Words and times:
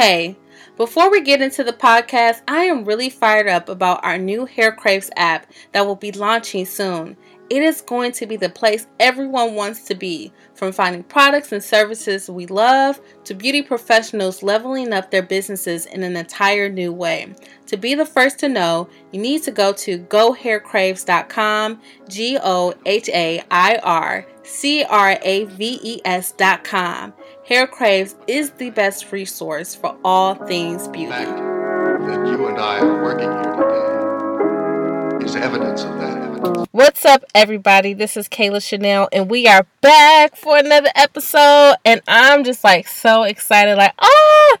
Hey, 0.00 0.34
before 0.78 1.10
we 1.10 1.20
get 1.20 1.42
into 1.42 1.62
the 1.62 1.74
podcast, 1.74 2.40
I 2.48 2.64
am 2.64 2.86
really 2.86 3.10
fired 3.10 3.48
up 3.48 3.68
about 3.68 4.02
our 4.02 4.16
new 4.16 4.46
Hair 4.46 4.72
Craves 4.72 5.10
app 5.14 5.46
that 5.72 5.84
will 5.84 5.94
be 5.94 6.10
launching 6.10 6.64
soon. 6.64 7.18
It 7.50 7.62
is 7.62 7.82
going 7.82 8.12
to 8.12 8.24
be 8.24 8.38
the 8.38 8.48
place 8.48 8.86
everyone 8.98 9.56
wants 9.56 9.82
to 9.82 9.94
be, 9.94 10.32
from 10.54 10.72
finding 10.72 11.02
products 11.02 11.52
and 11.52 11.62
services 11.62 12.30
we 12.30 12.46
love 12.46 12.98
to 13.24 13.34
beauty 13.34 13.60
professionals 13.60 14.42
leveling 14.42 14.94
up 14.94 15.10
their 15.10 15.22
businesses 15.22 15.84
in 15.84 16.02
an 16.02 16.16
entire 16.16 16.70
new 16.70 16.94
way. 16.94 17.34
To 17.66 17.76
be 17.76 17.94
the 17.94 18.06
first 18.06 18.38
to 18.38 18.48
know, 18.48 18.88
you 19.12 19.20
need 19.20 19.42
to 19.42 19.50
go 19.50 19.74
to 19.74 19.98
gohaircraves.com, 19.98 21.78
G 22.08 22.38
O 22.42 22.72
H 22.86 23.10
A 23.10 23.42
I 23.50 23.76
R 23.82 24.26
C 24.44 24.82
R 24.82 25.18
A 25.20 25.44
V 25.44 25.78
E 25.82 26.00
S.com. 26.06 27.12
Hair 27.50 27.66
Craves 27.66 28.14
is 28.28 28.52
the 28.52 28.70
best 28.70 29.10
resource 29.10 29.74
for 29.74 29.98
all 30.04 30.36
things 30.36 30.86
beauty. 30.86 31.10
fact 31.10 32.06
that 32.06 32.24
you 32.28 32.46
and 32.46 32.56
I 32.56 32.78
are 32.78 33.02
working 33.02 33.28
here 33.28 35.18
today 35.18 35.24
is 35.26 35.34
evidence 35.34 35.82
of 35.82 35.98
that 35.98 36.16
evidence. 36.16 36.68
What's 36.70 37.04
up, 37.04 37.24
everybody? 37.34 37.92
This 37.92 38.16
is 38.16 38.28
Kayla 38.28 38.62
Chanel, 38.62 39.08
and 39.10 39.28
we 39.28 39.48
are 39.48 39.66
back 39.80 40.36
for 40.36 40.58
another 40.58 40.90
episode. 40.94 41.74
And 41.84 42.00
I'm 42.06 42.44
just 42.44 42.62
like 42.62 42.86
so 42.86 43.24
excited, 43.24 43.76
like, 43.76 43.94
oh, 43.98 44.56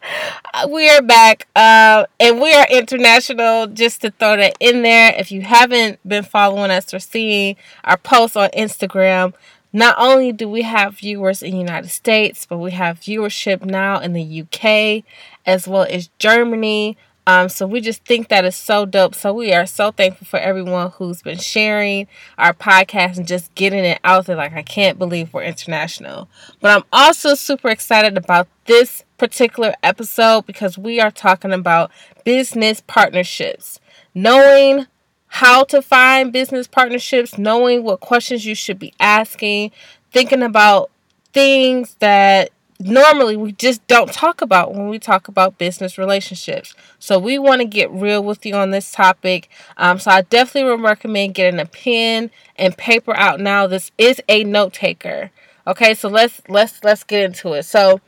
we 0.68 0.90
are 0.90 1.00
back. 1.00 1.46
Uh, 1.54 2.06
and 2.18 2.40
we 2.40 2.52
are 2.52 2.66
international, 2.72 3.68
just 3.68 4.00
to 4.00 4.10
throw 4.10 4.36
that 4.36 4.56
in 4.58 4.82
there. 4.82 5.14
If 5.16 5.30
you 5.30 5.42
haven't 5.42 6.00
been 6.08 6.24
following 6.24 6.72
us 6.72 6.92
or 6.92 6.98
seeing 6.98 7.54
our 7.84 7.98
posts 7.98 8.34
on 8.34 8.48
Instagram, 8.48 9.32
not 9.72 9.94
only 9.98 10.32
do 10.32 10.48
we 10.48 10.62
have 10.62 10.98
viewers 10.98 11.42
in 11.42 11.52
the 11.52 11.58
United 11.58 11.90
States, 11.90 12.46
but 12.46 12.58
we 12.58 12.72
have 12.72 13.00
viewership 13.00 13.64
now 13.64 14.00
in 14.00 14.12
the 14.12 14.42
UK 14.42 15.04
as 15.46 15.68
well 15.68 15.86
as 15.88 16.10
Germany. 16.18 16.96
Um, 17.26 17.48
so 17.48 17.66
we 17.66 17.80
just 17.80 18.04
think 18.04 18.28
that 18.28 18.44
is 18.44 18.56
so 18.56 18.84
dope. 18.86 19.14
So 19.14 19.32
we 19.32 19.52
are 19.52 19.66
so 19.66 19.92
thankful 19.92 20.26
for 20.26 20.38
everyone 20.38 20.90
who's 20.90 21.22
been 21.22 21.38
sharing 21.38 22.08
our 22.38 22.52
podcast 22.52 23.18
and 23.18 23.26
just 23.28 23.54
getting 23.54 23.84
it 23.84 24.00
out 24.02 24.26
there. 24.26 24.36
Like 24.36 24.54
I 24.54 24.62
can't 24.62 24.98
believe 24.98 25.32
we're 25.32 25.44
international. 25.44 26.28
But 26.60 26.76
I'm 26.76 26.84
also 26.92 27.34
super 27.34 27.68
excited 27.68 28.16
about 28.16 28.48
this 28.64 29.04
particular 29.18 29.74
episode 29.82 30.46
because 30.46 30.76
we 30.76 31.00
are 31.00 31.10
talking 31.10 31.52
about 31.52 31.92
business 32.24 32.82
partnerships. 32.86 33.78
Knowing 34.14 34.86
how 35.32 35.62
to 35.62 35.80
find 35.80 36.32
business 36.32 36.66
partnerships, 36.66 37.38
knowing 37.38 37.84
what 37.84 38.00
questions 38.00 38.44
you 38.44 38.54
should 38.54 38.80
be 38.80 38.92
asking, 38.98 39.70
thinking 40.10 40.42
about 40.42 40.90
things 41.32 41.94
that 42.00 42.50
normally 42.80 43.36
we 43.36 43.52
just 43.52 43.86
don't 43.86 44.12
talk 44.12 44.42
about 44.42 44.74
when 44.74 44.88
we 44.88 44.98
talk 44.98 45.28
about 45.28 45.56
business 45.56 45.96
relationships. 45.96 46.74
So 46.98 47.16
we 47.16 47.38
want 47.38 47.60
to 47.60 47.64
get 47.64 47.92
real 47.92 48.24
with 48.24 48.44
you 48.44 48.54
on 48.54 48.72
this 48.72 48.90
topic. 48.90 49.48
Um, 49.76 50.00
so 50.00 50.10
I 50.10 50.22
definitely 50.22 50.68
would 50.68 50.82
recommend 50.82 51.34
getting 51.34 51.60
a 51.60 51.66
pen 51.66 52.32
and 52.56 52.76
paper 52.76 53.16
out 53.16 53.38
now. 53.38 53.68
This 53.68 53.92
is 53.98 54.20
a 54.28 54.42
note 54.42 54.72
taker. 54.72 55.30
Okay, 55.64 55.94
so 55.94 56.08
let's 56.08 56.42
let's 56.48 56.82
let's 56.82 57.04
get 57.04 57.22
into 57.22 57.52
it. 57.52 57.62
So 57.64 58.00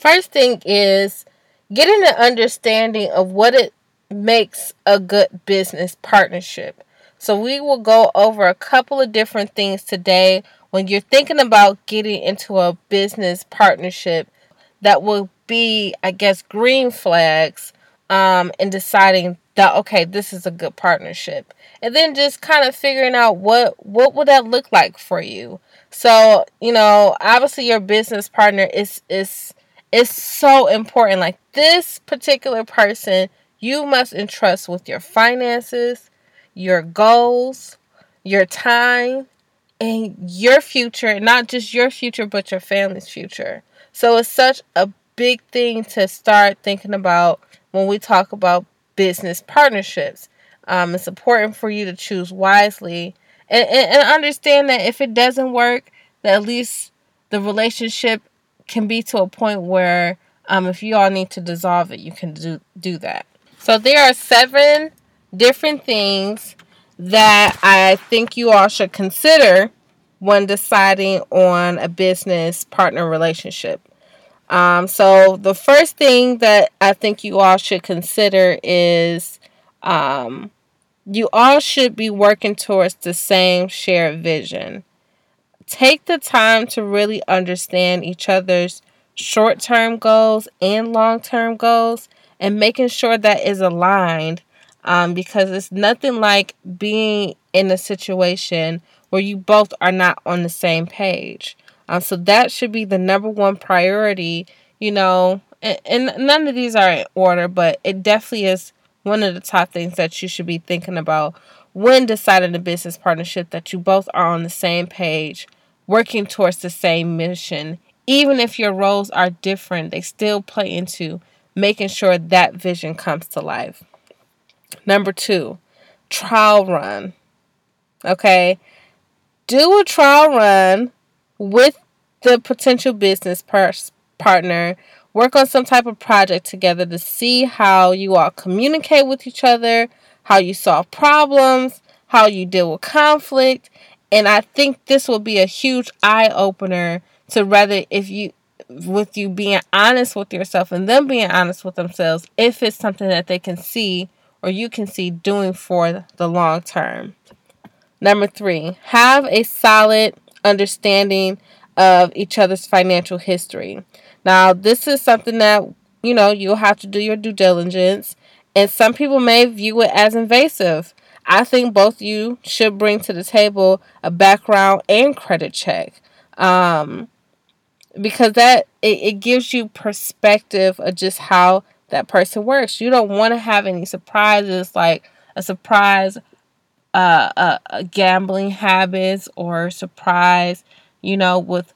first 0.00 0.32
thing 0.32 0.62
is 0.64 1.26
getting 1.72 2.02
an 2.08 2.14
understanding 2.14 3.10
of 3.10 3.30
what 3.30 3.54
it 3.54 3.74
makes 4.14 4.72
a 4.86 4.98
good 4.98 5.44
business 5.46 5.96
partnership. 6.02 6.84
So, 7.18 7.38
we 7.38 7.60
will 7.60 7.78
go 7.78 8.10
over 8.14 8.46
a 8.46 8.54
couple 8.54 9.00
of 9.00 9.12
different 9.12 9.54
things 9.54 9.84
today 9.84 10.42
when 10.70 10.88
you're 10.88 11.00
thinking 11.00 11.38
about 11.38 11.84
getting 11.86 12.22
into 12.22 12.58
a 12.58 12.76
business 12.88 13.44
partnership 13.50 14.28
that 14.80 15.02
will 15.02 15.28
be, 15.46 15.94
I 16.02 16.10
guess, 16.10 16.42
green 16.42 16.90
flags 16.90 17.72
um, 18.10 18.52
deciding 18.68 19.38
that 19.54 19.74
okay, 19.76 20.04
this 20.04 20.32
is 20.32 20.46
a 20.46 20.50
good 20.50 20.76
partnership, 20.76 21.52
and 21.82 21.94
then 21.94 22.14
just 22.14 22.40
kind 22.40 22.66
of 22.66 22.74
figuring 22.74 23.14
out 23.14 23.36
what 23.36 23.84
what 23.84 24.14
would 24.14 24.28
that 24.28 24.44
look 24.44 24.70
like 24.72 24.98
for 24.98 25.20
you. 25.20 25.60
So, 25.90 26.44
you 26.60 26.72
know, 26.72 27.16
obviously, 27.20 27.66
your 27.68 27.80
business 27.80 28.28
partner 28.28 28.68
is 28.72 29.02
is 29.08 29.54
is 29.92 30.10
so 30.10 30.68
important. 30.68 31.20
Like 31.20 31.38
this 31.52 31.98
particular 32.00 32.64
person 32.64 33.28
you 33.62 33.86
must 33.86 34.12
entrust 34.12 34.68
with 34.68 34.88
your 34.88 34.98
finances, 34.98 36.10
your 36.52 36.82
goals, 36.82 37.78
your 38.24 38.44
time, 38.44 39.28
and 39.80 40.16
your 40.18 40.60
future, 40.60 41.20
not 41.20 41.46
just 41.46 41.72
your 41.72 41.88
future, 41.88 42.26
but 42.26 42.50
your 42.50 42.58
family's 42.58 43.08
future. 43.08 43.62
So 43.92 44.16
it's 44.16 44.28
such 44.28 44.62
a 44.74 44.90
big 45.14 45.42
thing 45.44 45.84
to 45.84 46.08
start 46.08 46.58
thinking 46.64 46.92
about 46.92 47.40
when 47.70 47.86
we 47.86 48.00
talk 48.00 48.32
about 48.32 48.66
business 48.96 49.44
partnerships. 49.46 50.28
Um, 50.66 50.96
it's 50.96 51.06
important 51.06 51.54
for 51.54 51.70
you 51.70 51.84
to 51.84 51.94
choose 51.94 52.32
wisely 52.32 53.14
and, 53.48 53.68
and, 53.68 53.90
and 53.92 54.12
understand 54.12 54.70
that 54.70 54.80
if 54.80 55.00
it 55.00 55.14
doesn't 55.14 55.52
work, 55.52 55.92
that 56.22 56.34
at 56.34 56.42
least 56.42 56.90
the 57.30 57.40
relationship 57.40 58.22
can 58.66 58.88
be 58.88 59.02
to 59.04 59.18
a 59.18 59.28
point 59.28 59.62
where 59.62 60.18
um, 60.48 60.66
if 60.66 60.82
you 60.82 60.96
all 60.96 61.10
need 61.10 61.30
to 61.30 61.40
dissolve 61.40 61.92
it, 61.92 62.00
you 62.00 62.10
can 62.10 62.34
do, 62.34 62.60
do 62.78 62.98
that. 62.98 63.24
So 63.62 63.78
there 63.78 64.10
are 64.10 64.12
seven 64.12 64.90
different 65.36 65.84
things 65.84 66.56
that 66.98 67.56
I 67.62 67.94
think 67.94 68.36
you 68.36 68.50
all 68.50 68.66
should 68.66 68.92
consider 68.92 69.70
when 70.18 70.46
deciding 70.46 71.20
on 71.30 71.78
a 71.78 71.88
business 71.88 72.64
partner 72.64 73.08
relationship. 73.08 73.80
Um, 74.50 74.88
so 74.88 75.36
the 75.36 75.54
first 75.54 75.96
thing 75.96 76.38
that 76.38 76.72
I 76.80 76.92
think 76.92 77.22
you 77.22 77.38
all 77.38 77.56
should 77.56 77.84
consider 77.84 78.58
is 78.64 79.38
um, 79.84 80.50
you 81.06 81.28
all 81.32 81.60
should 81.60 81.94
be 81.94 82.10
working 82.10 82.56
towards 82.56 82.96
the 82.96 83.14
same 83.14 83.68
shared 83.68 84.24
vision. 84.24 84.82
Take 85.68 86.06
the 86.06 86.18
time 86.18 86.66
to 86.66 86.82
really 86.82 87.22
understand 87.28 88.04
each 88.04 88.28
other's 88.28 88.82
short 89.14 89.60
term 89.60 89.98
goals 89.98 90.48
and 90.60 90.92
long 90.92 91.20
term 91.20 91.56
goals 91.56 92.08
and 92.42 92.58
making 92.58 92.88
sure 92.88 93.16
that 93.16 93.46
is 93.46 93.60
aligned 93.60 94.42
um, 94.82 95.14
because 95.14 95.48
it's 95.50 95.70
nothing 95.70 96.16
like 96.16 96.56
being 96.76 97.36
in 97.52 97.70
a 97.70 97.78
situation 97.78 98.82
where 99.10 99.22
you 99.22 99.36
both 99.36 99.72
are 99.80 99.92
not 99.92 100.18
on 100.26 100.42
the 100.42 100.48
same 100.48 100.86
page. 100.86 101.56
Um, 101.88 102.00
so 102.00 102.16
that 102.16 102.50
should 102.50 102.72
be 102.72 102.84
the 102.84 102.98
number 102.98 103.28
one 103.28 103.56
priority, 103.56 104.48
you 104.80 104.90
know, 104.90 105.40
and, 105.62 105.78
and 105.86 106.12
none 106.18 106.48
of 106.48 106.56
these 106.56 106.74
are 106.74 106.90
in 106.90 107.04
order, 107.14 107.46
but 107.46 107.78
it 107.84 108.02
definitely 108.02 108.46
is 108.46 108.72
one 109.04 109.22
of 109.22 109.34
the 109.34 109.40
top 109.40 109.70
things 109.70 109.94
that 109.94 110.20
you 110.20 110.26
should 110.26 110.46
be 110.46 110.58
thinking 110.58 110.98
about 110.98 111.34
when 111.74 112.06
deciding 112.06 112.56
a 112.56 112.58
business 112.58 112.98
partnership 112.98 113.50
that 113.50 113.72
you 113.72 113.78
both 113.78 114.08
are 114.14 114.26
on 114.26 114.42
the 114.42 114.50
same 114.50 114.88
page, 114.88 115.46
working 115.86 116.26
towards 116.26 116.56
the 116.56 116.70
same 116.70 117.16
mission. 117.16 117.78
Even 118.08 118.40
if 118.40 118.58
your 118.58 118.72
roles 118.72 119.10
are 119.10 119.30
different, 119.30 119.92
they 119.92 120.00
still 120.00 120.42
play 120.42 120.74
into 120.74 121.20
making 121.54 121.88
sure 121.88 122.18
that 122.18 122.54
vision 122.54 122.94
comes 122.94 123.26
to 123.28 123.40
life. 123.40 123.84
Number 124.86 125.12
two, 125.12 125.58
trial 126.08 126.66
run. 126.66 127.12
Okay. 128.04 128.58
Do 129.46 129.78
a 129.78 129.84
trial 129.84 130.30
run 130.36 130.92
with 131.38 131.76
the 132.22 132.38
potential 132.38 132.92
business 132.92 133.42
par- 133.42 133.72
partner. 134.18 134.76
Work 135.12 135.36
on 135.36 135.46
some 135.46 135.64
type 135.64 135.86
of 135.86 135.98
project 135.98 136.46
together 136.46 136.86
to 136.86 136.98
see 136.98 137.44
how 137.44 137.92
you 137.92 138.16
all 138.16 138.30
communicate 138.30 139.06
with 139.06 139.26
each 139.26 139.44
other, 139.44 139.88
how 140.24 140.38
you 140.38 140.54
solve 140.54 140.90
problems, 140.90 141.82
how 142.06 142.26
you 142.26 142.46
deal 142.46 142.72
with 142.72 142.80
conflict. 142.80 143.68
And 144.10 144.26
I 144.26 144.40
think 144.40 144.84
this 144.86 145.08
will 145.08 145.18
be 145.18 145.38
a 145.38 145.46
huge 145.46 145.90
eye 146.02 146.28
opener 146.28 147.02
to 147.30 147.44
whether 147.44 147.84
if 147.90 148.08
you 148.08 148.32
with 148.86 149.16
you 149.16 149.28
being 149.28 149.60
honest 149.72 150.16
with 150.16 150.32
yourself 150.32 150.72
and 150.72 150.88
them 150.88 151.06
being 151.06 151.30
honest 151.30 151.64
with 151.64 151.74
themselves 151.74 152.26
if 152.36 152.62
it's 152.62 152.76
something 152.76 153.08
that 153.08 153.26
they 153.26 153.38
can 153.38 153.56
see 153.56 154.08
or 154.42 154.50
you 154.50 154.68
can 154.68 154.86
see 154.86 155.10
doing 155.10 155.52
for 155.52 156.04
the 156.16 156.28
long 156.28 156.60
term. 156.62 157.14
Number 158.00 158.26
three, 158.26 158.76
have 158.84 159.24
a 159.26 159.44
solid 159.44 160.14
understanding 160.44 161.38
of 161.76 162.12
each 162.16 162.38
other's 162.38 162.66
financial 162.66 163.18
history. 163.18 163.84
Now, 164.24 164.52
this 164.52 164.86
is 164.86 165.00
something 165.00 165.38
that, 165.38 165.62
you 166.02 166.14
know, 166.14 166.30
you'll 166.30 166.56
have 166.56 166.78
to 166.80 166.86
do 166.86 166.98
your 166.98 167.16
due 167.16 167.32
diligence, 167.32 168.16
and 168.54 168.68
some 168.68 168.92
people 168.92 169.20
may 169.20 169.46
view 169.46 169.80
it 169.82 169.90
as 169.94 170.14
invasive. 170.14 170.94
I 171.26 171.44
think 171.44 171.72
both 171.72 172.02
you 172.02 172.38
should 172.42 172.76
bring 172.76 173.00
to 173.00 173.12
the 173.12 173.24
table 173.24 173.80
a 174.02 174.10
background 174.10 174.82
and 174.88 175.16
credit 175.16 175.52
check. 175.52 176.02
Um, 176.36 177.08
because 178.00 178.32
that 178.32 178.66
it, 178.80 178.98
it 179.02 179.12
gives 179.20 179.52
you 179.52 179.68
perspective 179.68 180.78
of 180.80 180.94
just 180.94 181.18
how 181.18 181.64
that 181.88 182.08
person 182.08 182.44
works. 182.44 182.80
You 182.80 182.90
don't 182.90 183.08
want 183.08 183.34
to 183.34 183.38
have 183.38 183.66
any 183.66 183.84
surprises 183.84 184.74
like 184.74 185.10
a 185.36 185.42
surprise 185.42 186.18
uh, 186.94 187.30
uh, 187.36 187.58
uh, 187.70 187.82
gambling 187.90 188.50
habits 188.50 189.28
or 189.36 189.70
surprise, 189.70 190.64
you 191.00 191.16
know, 191.16 191.38
with 191.38 191.72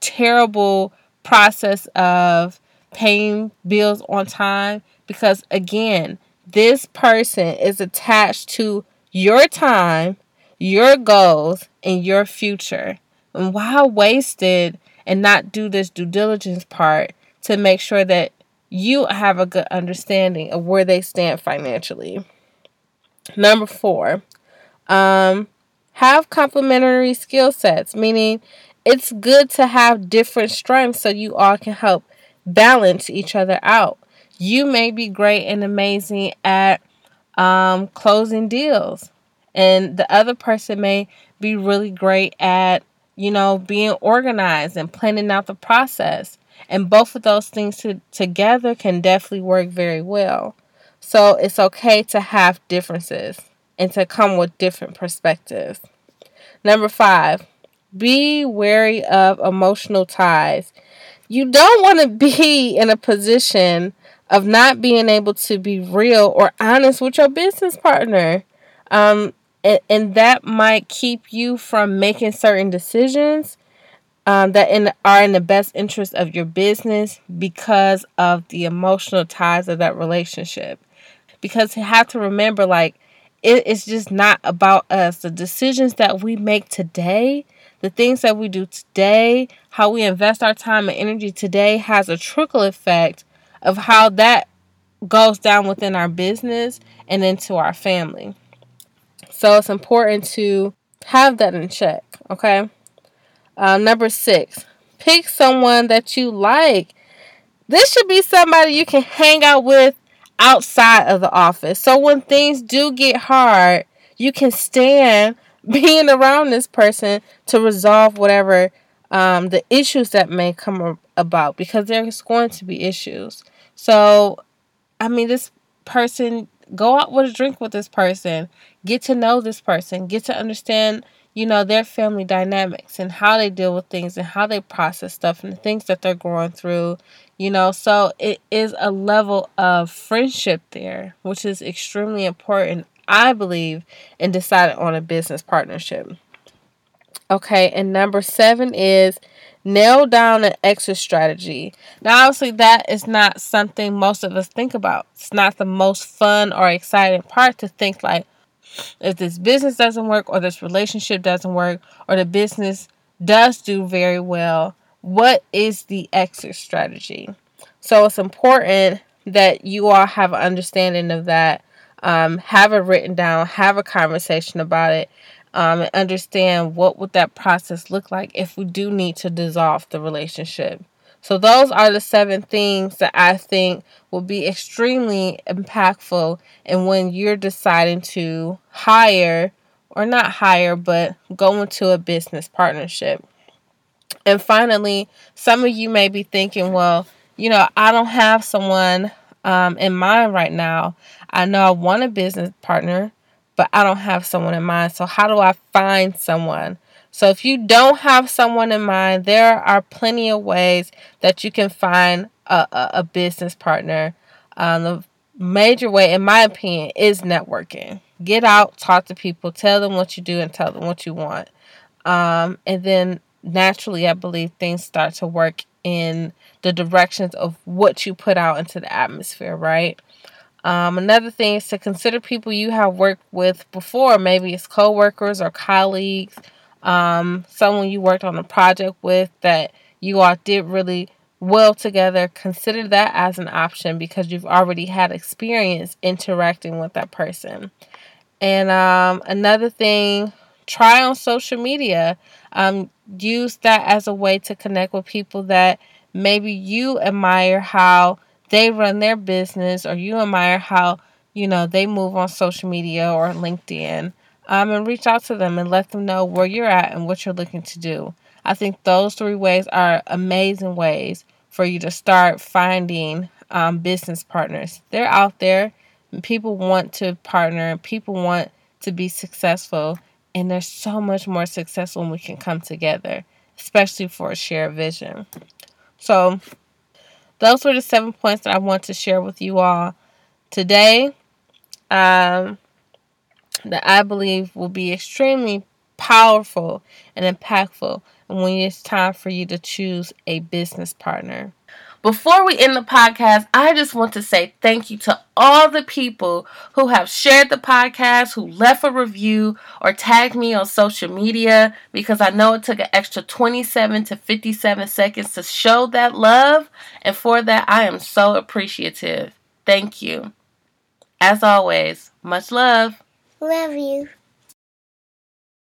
terrible 0.00 0.92
process 1.22 1.86
of 1.94 2.60
paying 2.92 3.50
bills 3.66 4.02
on 4.08 4.26
time 4.26 4.82
because 5.06 5.42
again, 5.50 6.18
this 6.46 6.86
person 6.86 7.48
is 7.56 7.80
attached 7.80 8.48
to 8.50 8.84
your 9.12 9.46
time, 9.48 10.16
your 10.58 10.96
goals, 10.96 11.68
and 11.82 12.04
your 12.04 12.24
future. 12.24 12.98
And 13.34 13.52
why 13.54 13.82
wasted 13.84 14.78
and 15.10 15.20
not 15.20 15.50
do 15.50 15.68
this 15.68 15.90
due 15.90 16.06
diligence 16.06 16.64
part 16.64 17.12
to 17.42 17.56
make 17.56 17.80
sure 17.80 18.04
that 18.04 18.30
you 18.68 19.06
have 19.06 19.40
a 19.40 19.44
good 19.44 19.66
understanding 19.68 20.52
of 20.52 20.64
where 20.64 20.84
they 20.84 21.00
stand 21.00 21.40
financially? 21.40 22.24
Number 23.36 23.66
four, 23.66 24.22
um, 24.86 25.48
have 25.94 26.30
complementary 26.30 27.12
skill 27.12 27.50
sets, 27.50 27.96
meaning 27.96 28.40
it's 28.84 29.10
good 29.10 29.50
to 29.50 29.66
have 29.66 30.08
different 30.08 30.52
strengths 30.52 31.00
so 31.00 31.08
you 31.08 31.34
all 31.34 31.58
can 31.58 31.72
help 31.72 32.04
balance 32.46 33.10
each 33.10 33.34
other 33.34 33.58
out. 33.64 33.98
You 34.38 34.64
may 34.64 34.92
be 34.92 35.08
great 35.08 35.44
and 35.46 35.64
amazing 35.64 36.34
at 36.44 36.80
um, 37.36 37.88
closing 37.88 38.48
deals, 38.48 39.10
and 39.56 39.96
the 39.96 40.10
other 40.10 40.36
person 40.36 40.80
may 40.80 41.08
be 41.40 41.56
really 41.56 41.90
great 41.90 42.36
at, 42.38 42.84
you 43.20 43.30
know, 43.30 43.58
being 43.58 43.90
organized 44.00 44.78
and 44.78 44.90
planning 44.90 45.30
out 45.30 45.44
the 45.44 45.54
process. 45.54 46.38
And 46.70 46.88
both 46.88 47.14
of 47.14 47.20
those 47.20 47.50
things 47.50 47.76
to, 47.78 48.00
together 48.12 48.74
can 48.74 49.02
definitely 49.02 49.42
work 49.42 49.68
very 49.68 50.00
well. 50.00 50.56
So 51.00 51.34
it's 51.34 51.58
okay 51.58 52.02
to 52.04 52.20
have 52.20 52.66
differences 52.68 53.38
and 53.78 53.92
to 53.92 54.06
come 54.06 54.38
with 54.38 54.56
different 54.56 54.94
perspectives. 54.94 55.80
Number 56.64 56.88
five, 56.88 57.46
be 57.94 58.46
wary 58.46 59.04
of 59.04 59.38
emotional 59.40 60.06
ties. 60.06 60.72
You 61.28 61.50
don't 61.50 61.82
want 61.82 62.00
to 62.00 62.08
be 62.08 62.74
in 62.78 62.88
a 62.88 62.96
position 62.96 63.92
of 64.30 64.46
not 64.46 64.80
being 64.80 65.10
able 65.10 65.34
to 65.34 65.58
be 65.58 65.78
real 65.78 66.32
or 66.34 66.52
honest 66.58 67.02
with 67.02 67.18
your 67.18 67.28
business 67.28 67.76
partner. 67.76 68.44
Um, 68.90 69.34
and, 69.62 69.80
and 69.88 70.14
that 70.14 70.44
might 70.44 70.88
keep 70.88 71.32
you 71.32 71.56
from 71.56 71.98
making 71.98 72.32
certain 72.32 72.70
decisions 72.70 73.56
um, 74.26 74.52
that 74.52 74.70
in, 74.70 74.92
are 75.04 75.22
in 75.22 75.32
the 75.32 75.40
best 75.40 75.72
interest 75.74 76.14
of 76.14 76.34
your 76.34 76.44
business 76.44 77.20
because 77.38 78.04
of 78.18 78.46
the 78.48 78.64
emotional 78.64 79.24
ties 79.24 79.68
of 79.68 79.78
that 79.78 79.96
relationship. 79.96 80.78
Because 81.40 81.76
you 81.76 81.82
have 81.82 82.06
to 82.08 82.20
remember, 82.20 82.66
like, 82.66 82.94
it, 83.42 83.62
it's 83.66 83.86
just 83.86 84.10
not 84.10 84.38
about 84.44 84.90
us. 84.90 85.18
The 85.18 85.30
decisions 85.30 85.94
that 85.94 86.22
we 86.22 86.36
make 86.36 86.68
today, 86.68 87.44
the 87.80 87.90
things 87.90 88.20
that 88.20 88.36
we 88.36 88.48
do 88.48 88.66
today, 88.66 89.48
how 89.70 89.88
we 89.88 90.02
invest 90.02 90.42
our 90.42 90.54
time 90.54 90.88
and 90.88 90.98
energy 90.98 91.32
today 91.32 91.78
has 91.78 92.08
a 92.08 92.18
trickle 92.18 92.62
effect 92.62 93.24
of 93.62 93.76
how 93.78 94.10
that 94.10 94.48
goes 95.08 95.38
down 95.38 95.66
within 95.66 95.96
our 95.96 96.08
business 96.08 96.78
and 97.08 97.24
into 97.24 97.56
our 97.56 97.72
family. 97.72 98.34
So 99.40 99.56
it's 99.56 99.70
important 99.70 100.24
to 100.32 100.74
have 101.06 101.38
that 101.38 101.54
in 101.54 101.70
check, 101.70 102.04
okay? 102.28 102.68
Uh, 103.56 103.78
number 103.78 104.10
six, 104.10 104.66
pick 104.98 105.30
someone 105.30 105.86
that 105.86 106.14
you 106.14 106.30
like. 106.30 106.92
This 107.66 107.90
should 107.90 108.06
be 108.06 108.20
somebody 108.20 108.72
you 108.72 108.84
can 108.84 109.00
hang 109.00 109.42
out 109.42 109.64
with 109.64 109.94
outside 110.38 111.06
of 111.06 111.22
the 111.22 111.30
office. 111.32 111.78
So 111.78 111.98
when 111.98 112.20
things 112.20 112.60
do 112.60 112.92
get 112.92 113.16
hard, 113.16 113.86
you 114.18 114.30
can 114.30 114.50
stand 114.50 115.36
being 115.66 116.10
around 116.10 116.50
this 116.50 116.66
person 116.66 117.22
to 117.46 117.60
resolve 117.62 118.18
whatever 118.18 118.70
um, 119.10 119.48
the 119.48 119.64
issues 119.70 120.10
that 120.10 120.28
may 120.28 120.52
come 120.52 120.98
about 121.16 121.56
because 121.56 121.86
there's 121.86 122.20
going 122.20 122.50
to 122.50 122.66
be 122.66 122.82
issues. 122.82 123.42
So, 123.74 124.36
I 125.00 125.08
mean, 125.08 125.28
this 125.28 125.50
person, 125.86 126.46
go 126.74 126.98
out 126.98 127.12
with 127.12 127.30
a 127.30 127.32
drink 127.32 127.60
with 127.60 127.72
this 127.72 127.88
person, 127.88 128.48
get 128.84 129.02
to 129.02 129.14
know 129.14 129.40
this 129.40 129.60
person, 129.60 130.06
get 130.06 130.24
to 130.24 130.36
understand, 130.36 131.04
you 131.34 131.46
know, 131.46 131.64
their 131.64 131.84
family 131.84 132.24
dynamics 132.24 132.98
and 132.98 133.12
how 133.12 133.36
they 133.36 133.50
deal 133.50 133.74
with 133.74 133.86
things 133.86 134.16
and 134.16 134.26
how 134.26 134.46
they 134.46 134.60
process 134.60 135.14
stuff 135.14 135.42
and 135.44 135.52
the 135.52 135.56
things 135.56 135.84
that 135.84 136.02
they're 136.02 136.14
going 136.14 136.50
through, 136.50 136.98
you 137.38 137.50
know. 137.50 137.72
So 137.72 138.12
it 138.18 138.40
is 138.50 138.74
a 138.78 138.90
level 138.90 139.48
of 139.58 139.90
friendship 139.90 140.62
there 140.70 141.14
which 141.22 141.44
is 141.44 141.62
extremely 141.62 142.24
important 142.24 142.86
i 143.08 143.32
believe 143.32 143.82
in 144.18 144.30
deciding 144.30 144.76
on 144.78 144.94
a 144.94 145.00
business 145.00 145.42
partnership. 145.42 146.12
Okay 147.30 147.70
and 147.70 147.92
number 147.92 148.22
seven 148.22 148.72
is 148.74 149.18
nail 149.64 150.06
down 150.06 150.42
an 150.44 150.54
exit 150.64 150.96
strategy 150.96 151.72
now 152.00 152.26
obviously 152.26 152.50
that 152.50 152.84
is 152.88 153.06
not 153.06 153.40
something 153.40 153.94
most 153.94 154.24
of 154.24 154.32
us 154.34 154.48
think 154.48 154.74
about 154.74 155.06
it's 155.14 155.32
not 155.32 155.56
the 155.58 155.64
most 155.64 156.04
fun 156.04 156.52
or 156.52 156.68
exciting 156.68 157.22
part 157.22 157.58
to 157.58 157.68
think 157.68 158.02
like 158.02 158.26
if 159.00 159.16
this 159.16 159.38
business 159.38 159.76
doesn't 159.76 160.08
work 160.08 160.30
or 160.30 160.40
this 160.40 160.62
relationship 160.62 161.20
doesn't 161.22 161.54
work 161.54 161.80
or 162.08 162.16
the 162.16 162.24
business 162.24 162.88
does 163.22 163.60
do 163.60 163.86
very 163.86 164.20
well 164.20 164.74
what 165.00 165.44
is 165.52 165.84
the 165.84 166.08
exit 166.12 166.54
strategy? 166.56 167.28
So 167.80 168.04
it's 168.06 168.18
important 168.18 169.00
that 169.26 169.64
you 169.64 169.88
all 169.88 170.06
have 170.06 170.32
an 170.32 170.40
understanding 170.40 171.10
of 171.10 171.24
that. 171.26 171.64
Um, 172.02 172.38
have 172.38 172.72
it 172.72 172.78
written 172.78 173.14
down, 173.14 173.46
have 173.46 173.76
a 173.76 173.82
conversation 173.82 174.58
about 174.58 174.92
it, 174.92 175.10
um, 175.54 175.80
and 175.82 175.90
understand 175.94 176.76
what 176.76 176.98
would 176.98 177.12
that 177.12 177.34
process 177.34 177.90
look 177.90 178.10
like 178.10 178.30
if 178.34 178.56
we 178.56 178.64
do 178.64 178.90
need 178.90 179.16
to 179.16 179.30
dissolve 179.30 179.88
the 179.90 180.00
relationship. 180.00 180.82
So 181.22 181.36
those 181.36 181.70
are 181.70 181.92
the 181.92 182.00
seven 182.00 182.42
things 182.42 182.96
that 182.96 183.10
I 183.14 183.36
think 183.36 183.84
will 184.10 184.22
be 184.22 184.46
extremely 184.46 185.38
impactful 185.46 186.38
and 186.64 186.86
when 186.86 187.12
you're 187.12 187.36
deciding 187.36 188.00
to 188.00 188.58
hire 188.70 189.52
or 189.90 190.06
not 190.06 190.30
hire 190.30 190.76
but 190.76 191.16
go 191.36 191.60
into 191.60 191.90
a 191.90 191.98
business 191.98 192.48
partnership. 192.48 193.24
And 194.24 194.40
finally, 194.40 195.08
some 195.34 195.64
of 195.64 195.70
you 195.70 195.88
may 195.88 196.08
be 196.08 196.22
thinking, 196.22 196.72
well, 196.72 197.06
you 197.36 197.50
know, 197.50 197.68
I 197.76 197.92
don't 197.92 198.06
have 198.06 198.44
someone 198.44 199.10
um, 199.44 199.78
in 199.78 199.94
mind 199.94 200.32
right 200.32 200.52
now. 200.52 200.96
I 201.30 201.46
know 201.46 201.62
I 201.62 201.70
want 201.70 202.02
a 202.02 202.08
business 202.08 202.52
partner, 202.60 203.12
but 203.60 203.68
I 203.74 203.84
don't 203.84 203.98
have 203.98 204.24
someone 204.24 204.54
in 204.54 204.62
mind. 204.62 204.92
So, 204.92 205.04
how 205.04 205.26
do 205.26 205.38
I 205.38 205.52
find 205.70 206.16
someone? 206.16 206.78
So, 207.10 207.28
if 207.28 207.44
you 207.44 207.58
don't 207.58 207.98
have 207.98 208.30
someone 208.30 208.72
in 208.72 208.80
mind, 208.80 209.26
there 209.26 209.60
are 209.60 209.82
plenty 209.82 210.30
of 210.30 210.40
ways 210.40 210.90
that 211.20 211.44
you 211.44 211.52
can 211.52 211.68
find 211.68 212.30
a, 212.46 212.66
a, 212.72 212.90
a 212.94 213.02
business 213.02 213.54
partner. 213.54 214.14
Um, 214.56 214.82
the 214.84 215.04
major 215.38 215.90
way, 215.90 216.14
in 216.14 216.22
my 216.22 216.40
opinion, 216.40 216.92
is 216.96 217.20
networking. 217.20 218.00
Get 218.24 218.44
out, 218.44 218.78
talk 218.78 219.04
to 219.08 219.14
people, 219.14 219.52
tell 219.52 219.78
them 219.78 219.92
what 219.92 220.16
you 220.16 220.22
do, 220.22 220.40
and 220.40 220.50
tell 220.50 220.72
them 220.72 220.86
what 220.86 221.04
you 221.04 221.12
want. 221.12 221.50
Um, 222.06 222.56
and 222.66 222.82
then 222.82 223.20
naturally, 223.42 224.08
I 224.08 224.14
believe 224.14 224.52
things 224.58 224.82
start 224.82 225.12
to 225.16 225.26
work 225.26 225.64
in 225.84 226.32
the 226.62 226.72
directions 226.72 227.34
of 227.34 227.58
what 227.66 228.06
you 228.06 228.14
put 228.14 228.38
out 228.38 228.56
into 228.56 228.80
the 228.80 228.90
atmosphere, 228.90 229.54
right? 229.54 230.00
Um, 230.64 230.98
another 230.98 231.30
thing 231.30 231.56
is 231.56 231.68
to 231.68 231.78
consider 231.78 232.20
people 232.20 232.52
you 232.52 232.70
have 232.70 232.94
worked 232.94 233.24
with 233.32 233.70
before. 233.72 234.18
Maybe 234.18 234.52
it's 234.52 234.66
coworkers 234.66 235.40
or 235.40 235.50
colleagues, 235.50 236.36
um, 236.82 237.44
someone 237.48 237.90
you 237.90 238.00
worked 238.00 238.24
on 238.24 238.36
a 238.36 238.44
project 238.44 238.96
with 239.02 239.30
that 239.40 239.72
you 240.00 240.20
all 240.20 240.36
did 240.44 240.64
really 240.66 241.08
well 241.40 241.74
together. 241.74 242.28
Consider 242.28 242.88
that 242.88 243.12
as 243.14 243.38
an 243.38 243.48
option 243.48 243.98
because 243.98 244.30
you've 244.30 244.46
already 244.46 244.86
had 244.86 245.12
experience 245.12 245.96
interacting 246.02 246.78
with 246.78 246.92
that 246.92 247.10
person. 247.10 247.70
And 248.40 248.70
um, 248.70 249.22
another 249.26 249.68
thing, 249.70 250.32
try 250.66 251.02
on 251.02 251.14
social 251.14 251.60
media. 251.60 252.16
Um, 252.52 252.90
use 253.18 253.56
that 253.58 253.86
as 253.86 254.06
a 254.06 254.14
way 254.14 254.38
to 254.40 254.54
connect 254.54 254.92
with 254.92 255.04
people 255.04 255.42
that 255.44 255.78
maybe 256.12 256.52
you 256.52 257.00
admire 257.00 257.60
how 257.60 258.18
they 258.50 258.70
run 258.70 258.98
their 258.98 259.16
business 259.16 259.86
or 259.86 259.94
you 259.94 260.16
admire 260.18 260.58
how 260.58 260.98
you 261.34 261.48
know 261.48 261.66
they 261.66 261.86
move 261.86 262.16
on 262.16 262.28
social 262.28 262.68
media 262.68 263.12
or 263.12 263.28
linkedin 263.32 264.12
um, 264.48 264.70
and 264.70 264.86
reach 264.86 265.06
out 265.06 265.22
to 265.24 265.36
them 265.36 265.58
and 265.58 265.70
let 265.70 265.90
them 265.90 266.04
know 266.04 266.24
where 266.24 266.46
you're 266.46 266.66
at 266.66 266.92
and 266.92 267.06
what 267.06 267.24
you're 267.24 267.34
looking 267.34 267.62
to 267.62 267.78
do 267.78 268.14
i 268.44 268.54
think 268.54 268.82
those 268.84 269.14
three 269.14 269.34
ways 269.34 269.66
are 269.68 270.02
amazing 270.08 270.74
ways 270.76 271.24
for 271.48 271.64
you 271.64 271.78
to 271.78 271.90
start 271.90 272.40
finding 272.40 273.28
um, 273.50 273.78
business 273.78 274.22
partners 274.22 274.80
they're 274.90 275.06
out 275.06 275.38
there 275.38 275.72
people 276.22 276.56
want 276.56 276.92
to 276.92 277.14
partner 277.22 277.76
people 277.78 278.14
want 278.14 278.50
to 278.80 278.92
be 278.92 279.08
successful 279.08 279.98
and 280.34 280.50
they're 280.50 280.60
so 280.60 281.00
much 281.00 281.26
more 281.26 281.46
successful 281.46 282.02
when 282.02 282.10
we 282.12 282.18
can 282.18 282.36
come 282.36 282.60
together, 282.60 283.24
especially 283.58 284.08
for 284.08 284.30
a 284.30 284.36
shared 284.36 284.74
vision. 284.74 285.26
So, 285.98 286.40
those 287.40 287.64
were 287.64 287.74
the 287.74 287.82
seven 287.82 288.12
points 288.12 288.44
that 288.44 288.54
I 288.54 288.58
want 288.58 288.84
to 288.84 288.94
share 288.94 289.20
with 289.20 289.42
you 289.42 289.58
all 289.58 289.94
today 290.50 291.14
um, 291.90 292.58
that 293.64 293.82
I 293.88 294.02
believe 294.02 294.54
will 294.56 294.68
be 294.68 294.92
extremely 294.92 295.64
powerful 295.96 296.82
and 297.16 297.36
impactful 297.38 298.02
when 298.28 298.54
it's 298.58 298.82
time 298.82 299.12
for 299.12 299.28
you 299.30 299.46
to 299.46 299.58
choose 299.58 300.12
a 300.26 300.40
business 300.40 300.92
partner. 300.92 301.52
Before 302.02 302.46
we 302.46 302.56
end 302.56 302.74
the 302.74 302.80
podcast, 302.80 303.46
I 303.52 303.74
just 303.74 303.94
want 303.94 304.14
to 304.14 304.22
say 304.22 304.54
thank 304.62 304.90
you 304.90 304.96
to 304.98 305.20
all 305.36 305.70
the 305.70 305.82
people 305.82 306.46
who 306.72 306.88
have 306.88 307.10
shared 307.10 307.50
the 307.50 307.58
podcast, 307.58 308.32
who 308.32 308.46
left 308.46 308.84
a 308.84 308.90
review, 308.90 309.56
or 309.82 309.92
tagged 309.92 310.34
me 310.34 310.54
on 310.54 310.64
social 310.64 311.12
media 311.12 311.76
because 311.92 312.22
I 312.22 312.30
know 312.30 312.54
it 312.54 312.62
took 312.62 312.80
an 312.80 312.88
extra 312.94 313.20
27 313.20 314.04
to 314.04 314.16
57 314.16 314.88
seconds 314.88 315.34
to 315.34 315.42
show 315.42 315.86
that 315.88 316.14
love. 316.14 316.70
And 317.02 317.14
for 317.14 317.42
that, 317.42 317.66
I 317.68 317.82
am 317.82 317.98
so 317.98 318.34
appreciative. 318.34 319.34
Thank 319.66 320.00
you. 320.00 320.32
As 321.20 321.42
always, 321.42 322.12
much 322.22 322.50
love. 322.50 323.02
Love 323.40 323.74
you. 323.74 324.08